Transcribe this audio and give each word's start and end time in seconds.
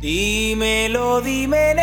Dímelo, 0.00 1.20
dime 1.20 1.74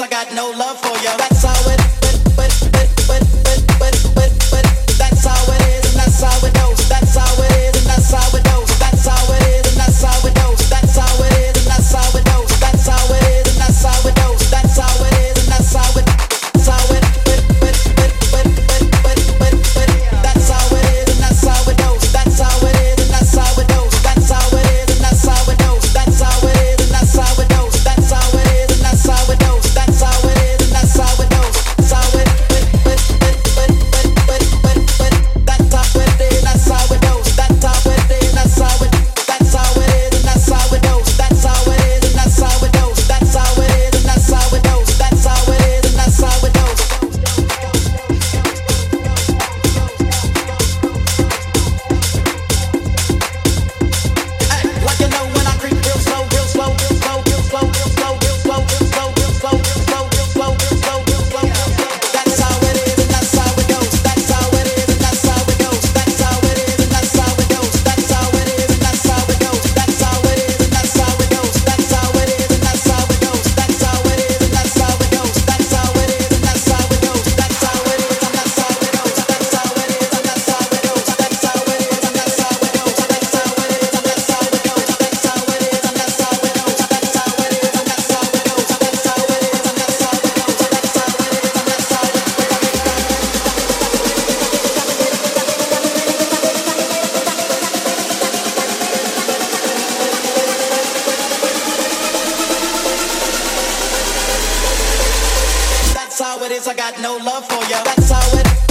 I 0.00 0.08
got 0.08 0.32
no 0.32 0.50
love 0.50 0.80
for 0.80 0.96
you. 1.02 1.16
That's 1.18 1.42
how 1.44 1.70
it 1.70 1.81
is, 106.52 106.68
I 106.68 106.74
got 106.74 107.00
no 107.00 107.16
love 107.16 107.46
for 107.48 107.62
ya. 107.70 107.82
That's 107.82 108.10
how 108.10 108.38
it. 108.38 108.61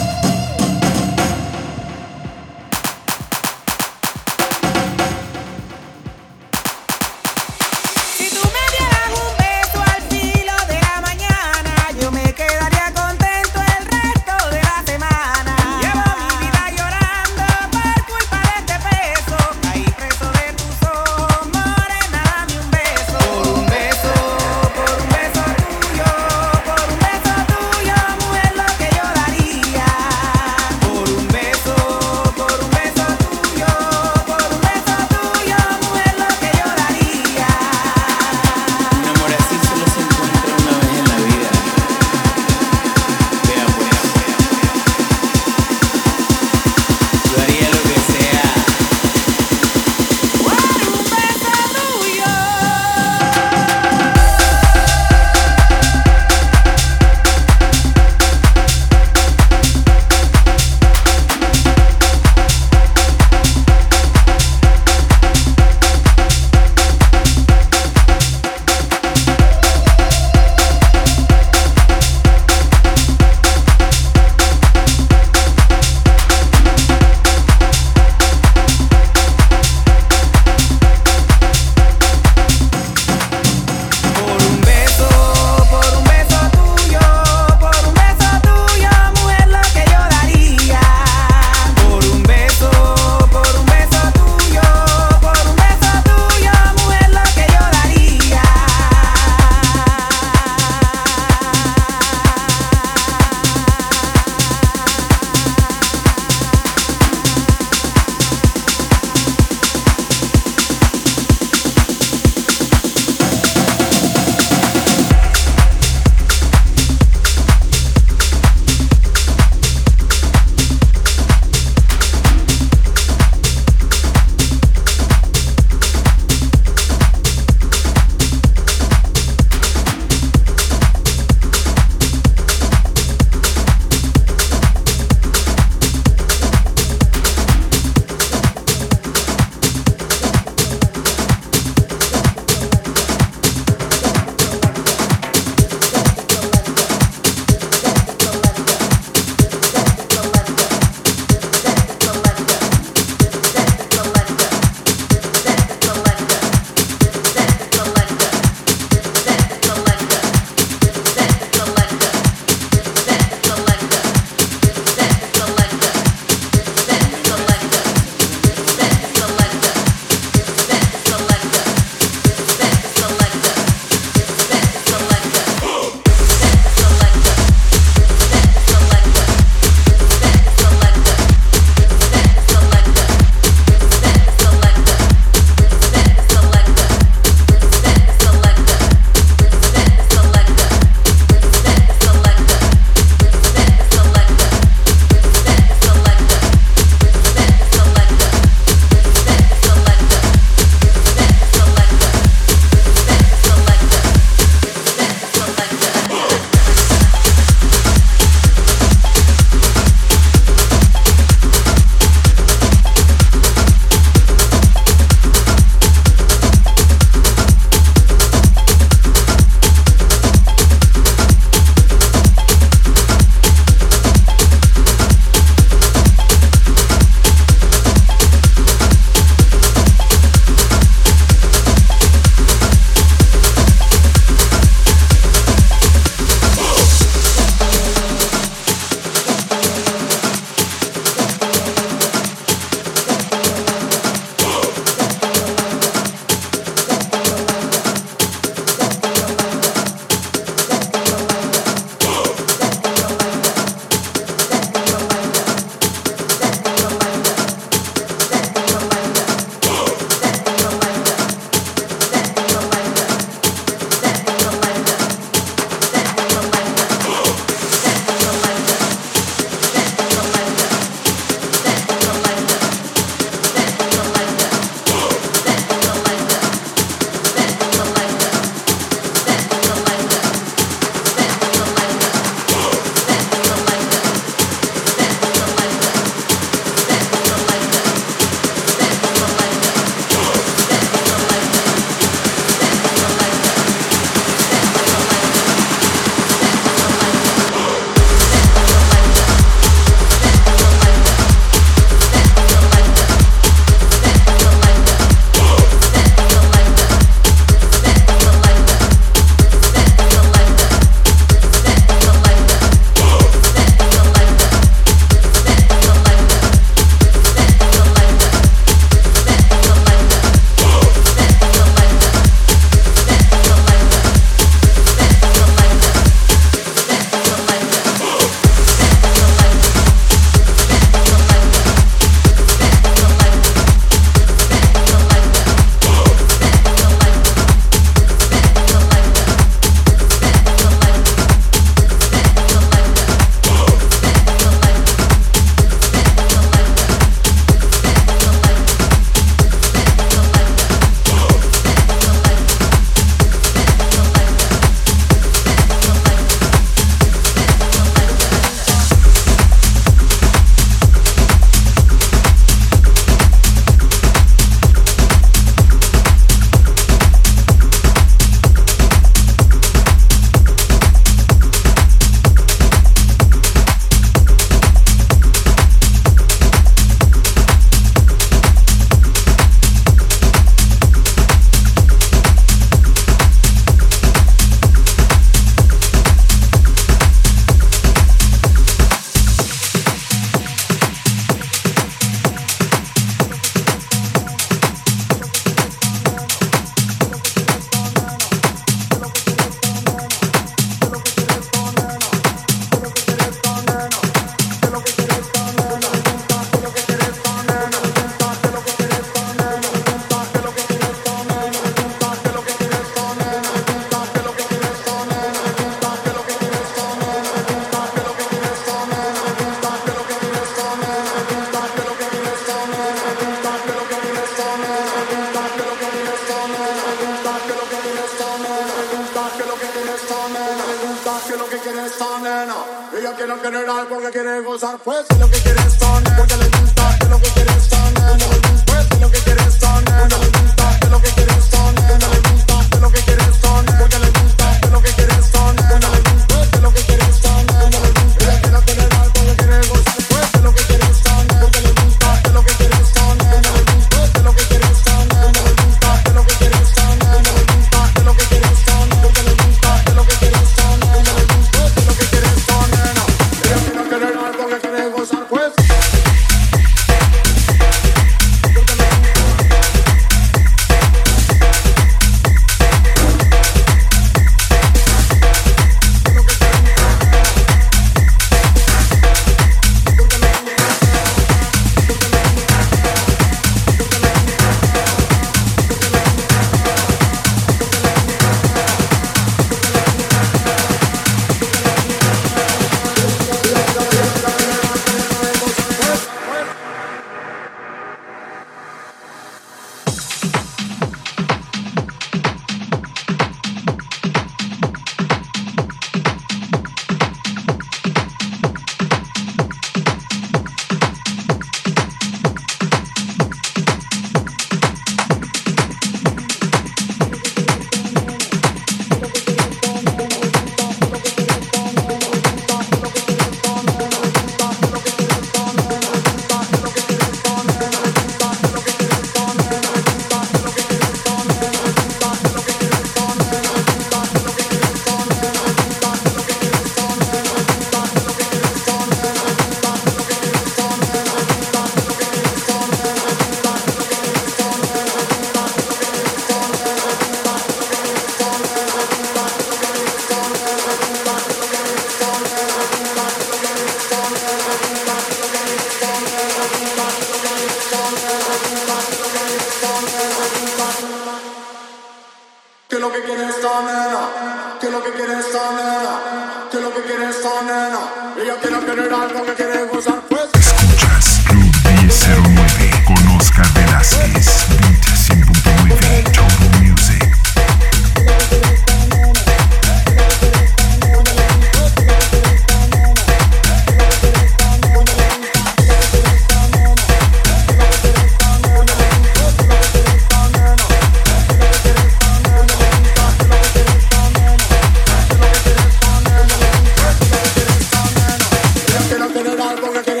Tengo 598.91 599.05
una 599.05 599.53
vecina 599.55 599.81
que 599.83 600.00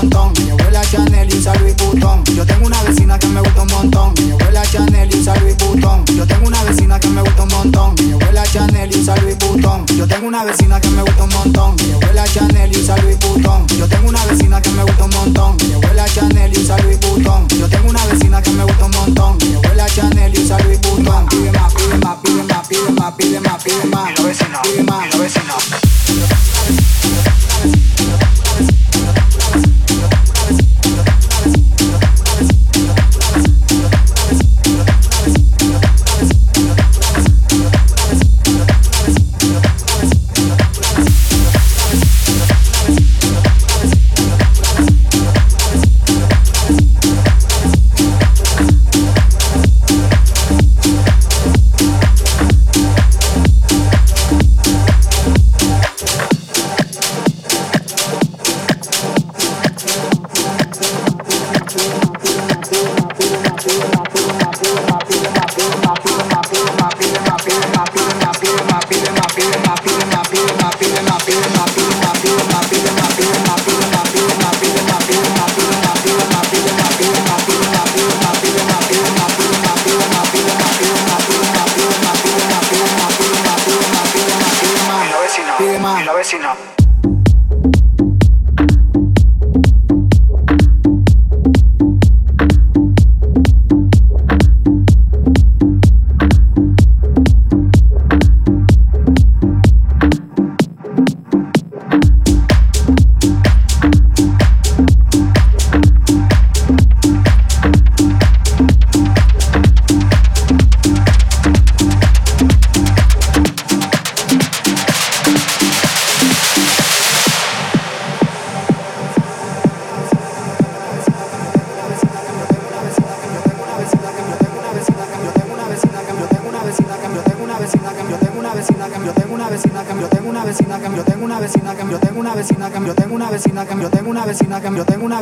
montón. 0.00 0.47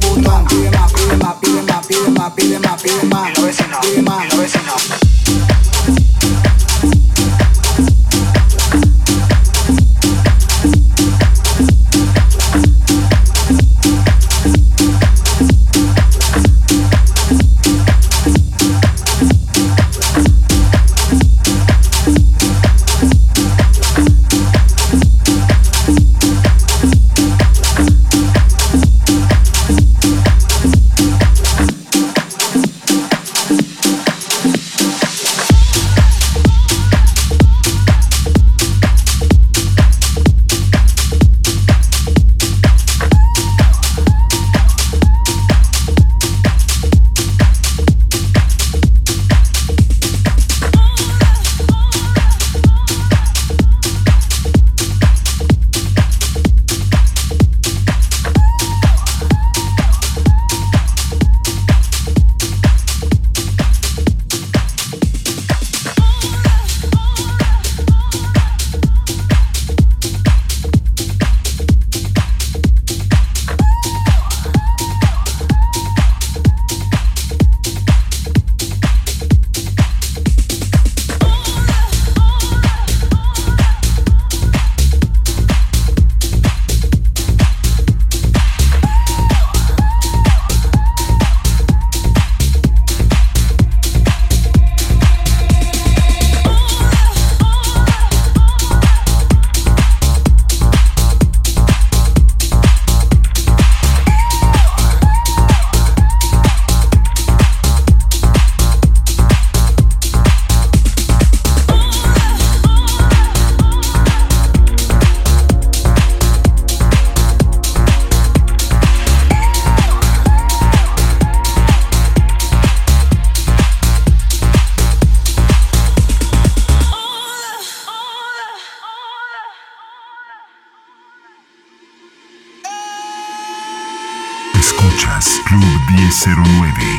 Vuitton. 0.00 0.44
Pide 0.46 0.70
más, 0.70 0.92
pide 0.92 1.16
más, 1.16 1.36
pide 1.36 1.62
más, 1.62 1.86
pide 1.86 2.10
más, 2.10 2.32
pide 2.32 2.58
más, 2.58 2.82
pide 2.82 3.04
más. 3.04 3.38
Y. 3.38 3.80
Pide 3.80 4.02
más. 4.02 4.24
Y 4.24 4.28
la 4.28 4.36
vecina. 4.36 4.74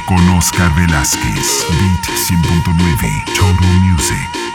con 0.05 0.27
Oscar 0.29 0.73
Velázquez. 0.73 1.65
Beat 1.79 2.07
100.9. 2.07 3.25
Total 3.35 3.79
Music. 3.79 4.50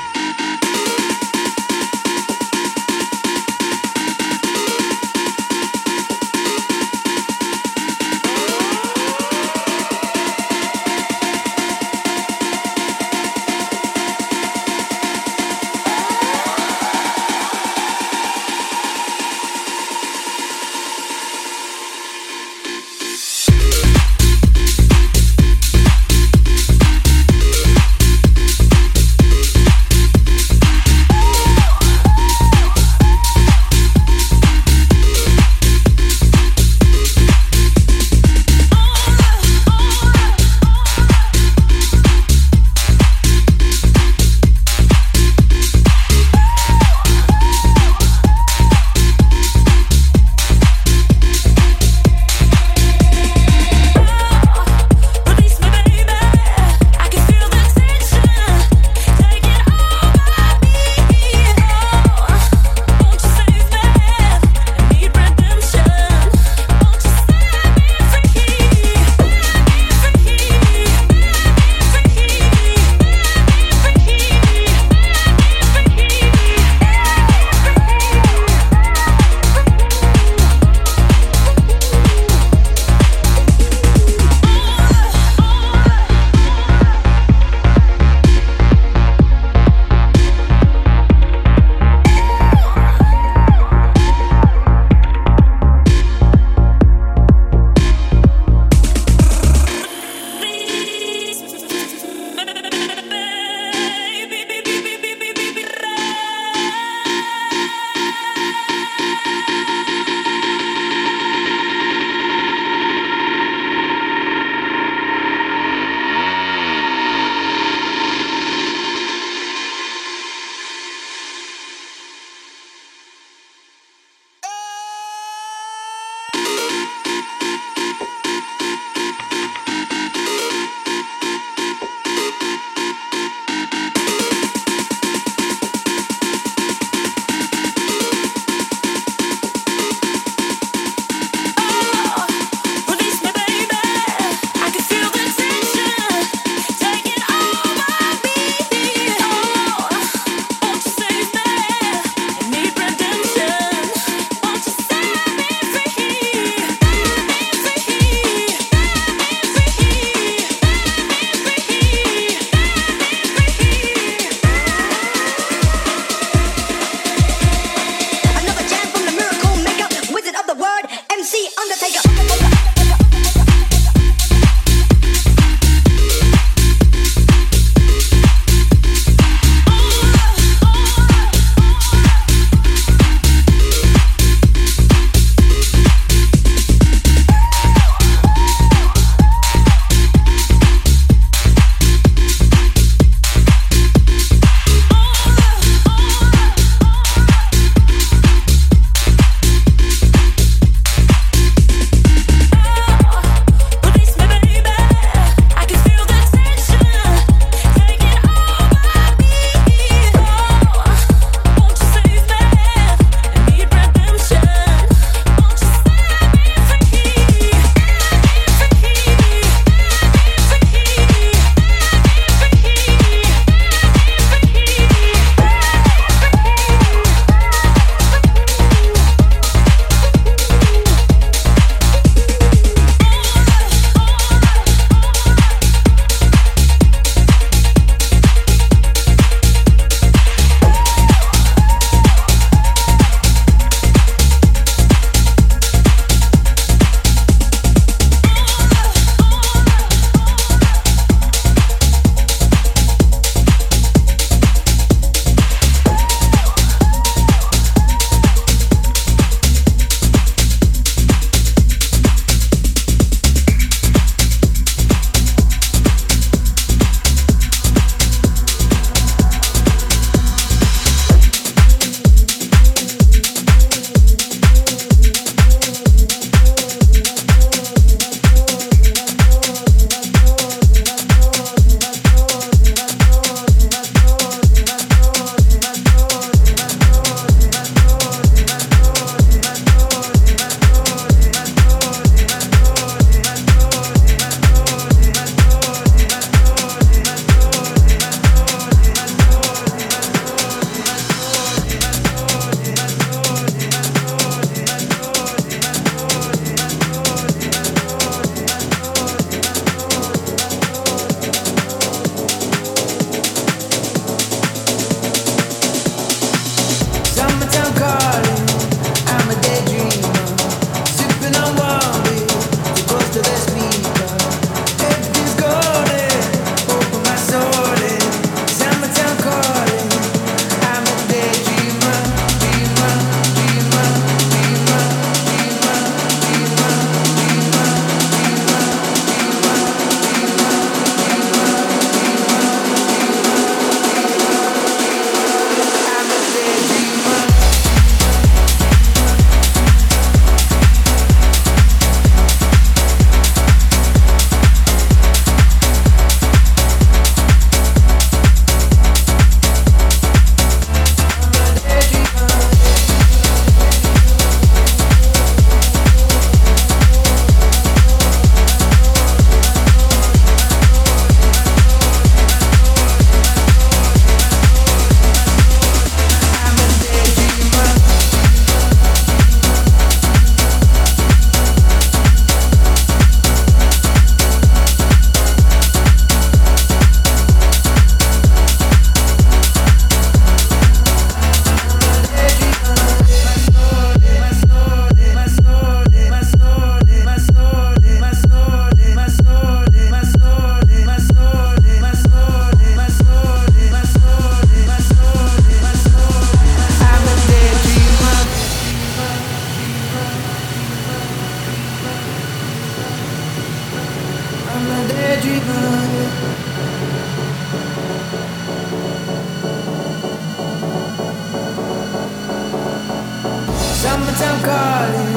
Nighttime 424.18 424.42
calling, 424.44 425.16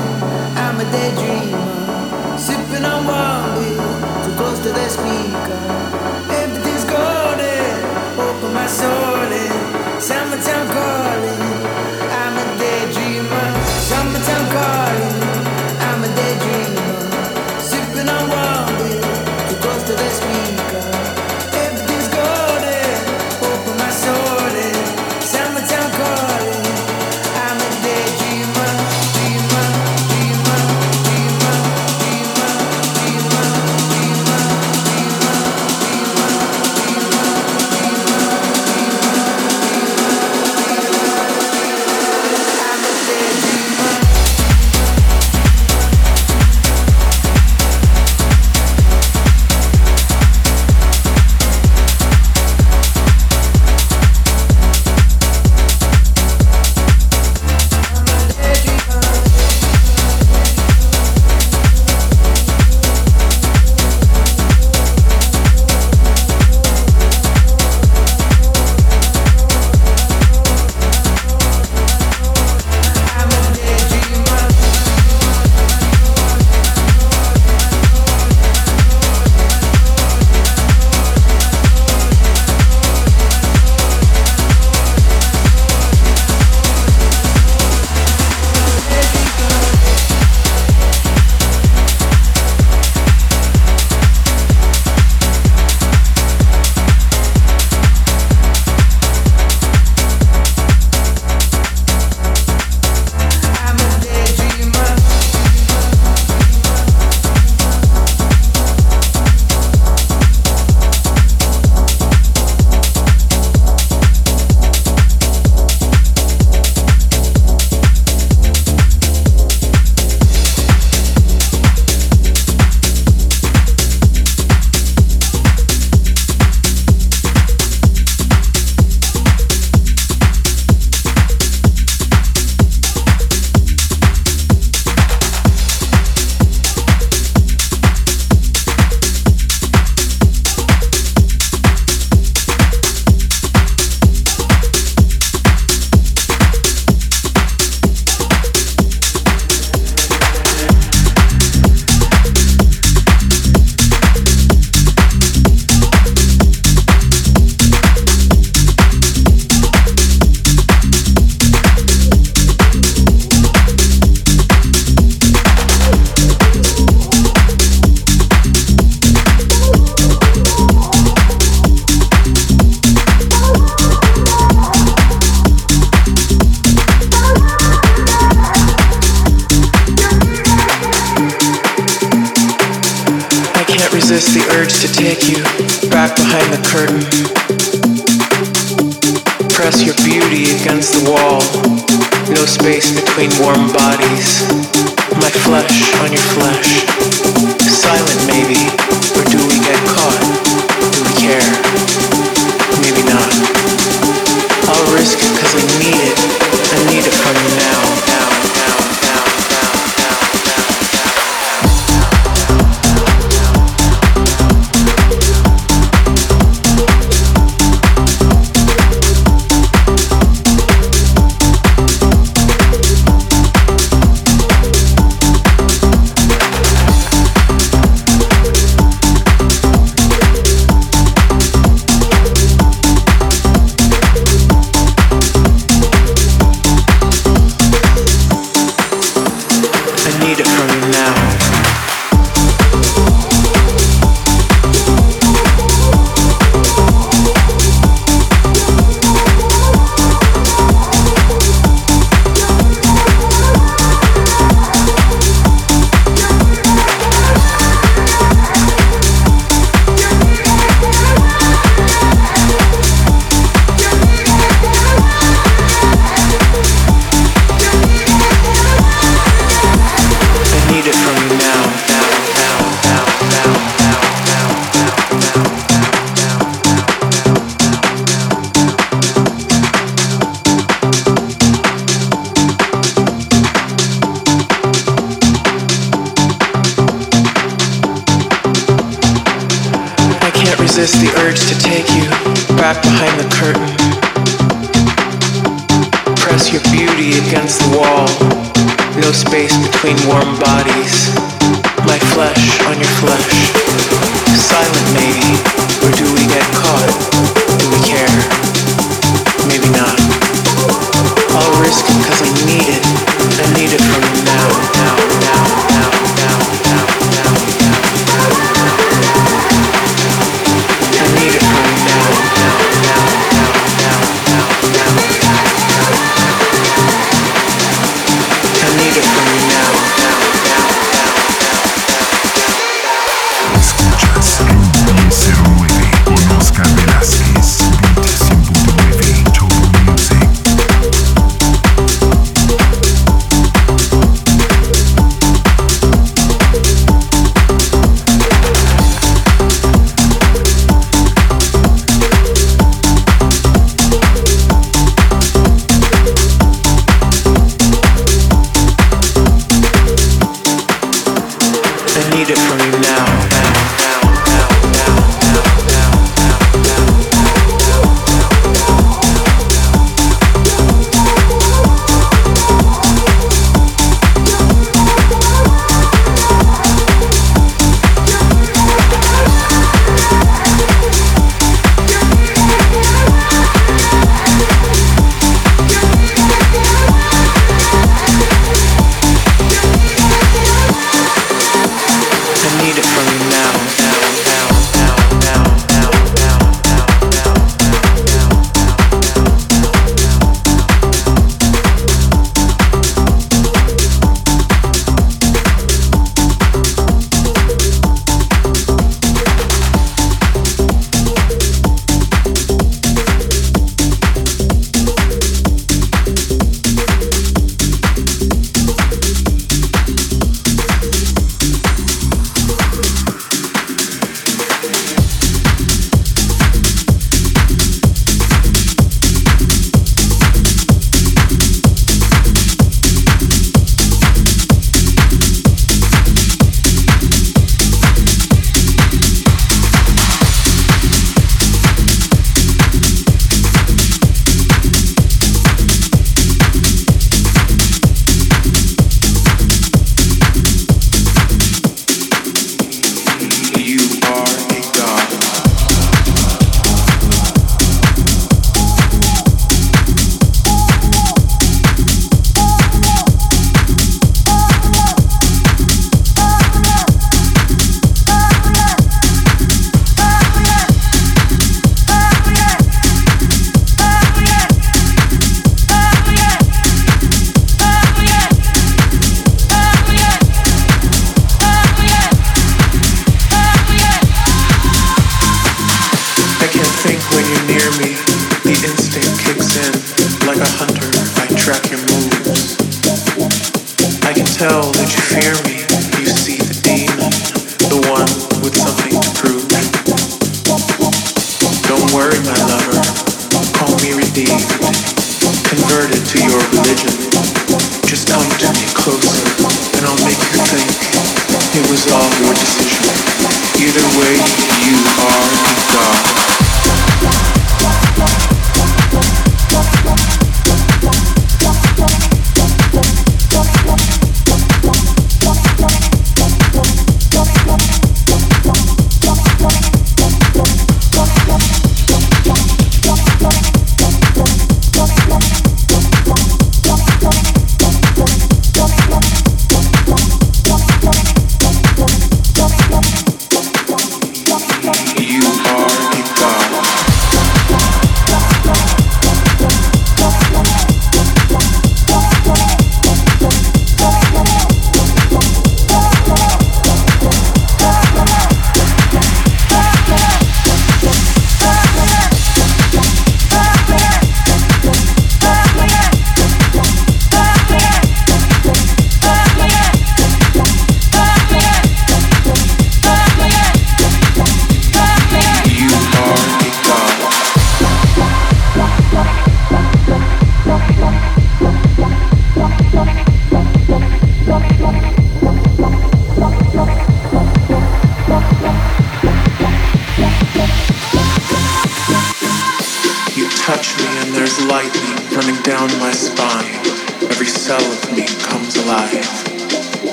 I'm 0.58 0.82
a 0.82 0.84
daydreamer. 0.92 2.38
Sipping 2.38 2.84
on 2.84 3.08
wine, 3.08 4.26
too 4.26 4.36
close 4.36 4.60
to 4.60 4.74
the 4.74 4.90
speaker. 4.90 6.34
Everything's 6.34 6.84
golden, 6.84 7.40
eh? 7.40 8.20
open 8.20 8.54
my 8.54 8.68
soul. 8.68 9.09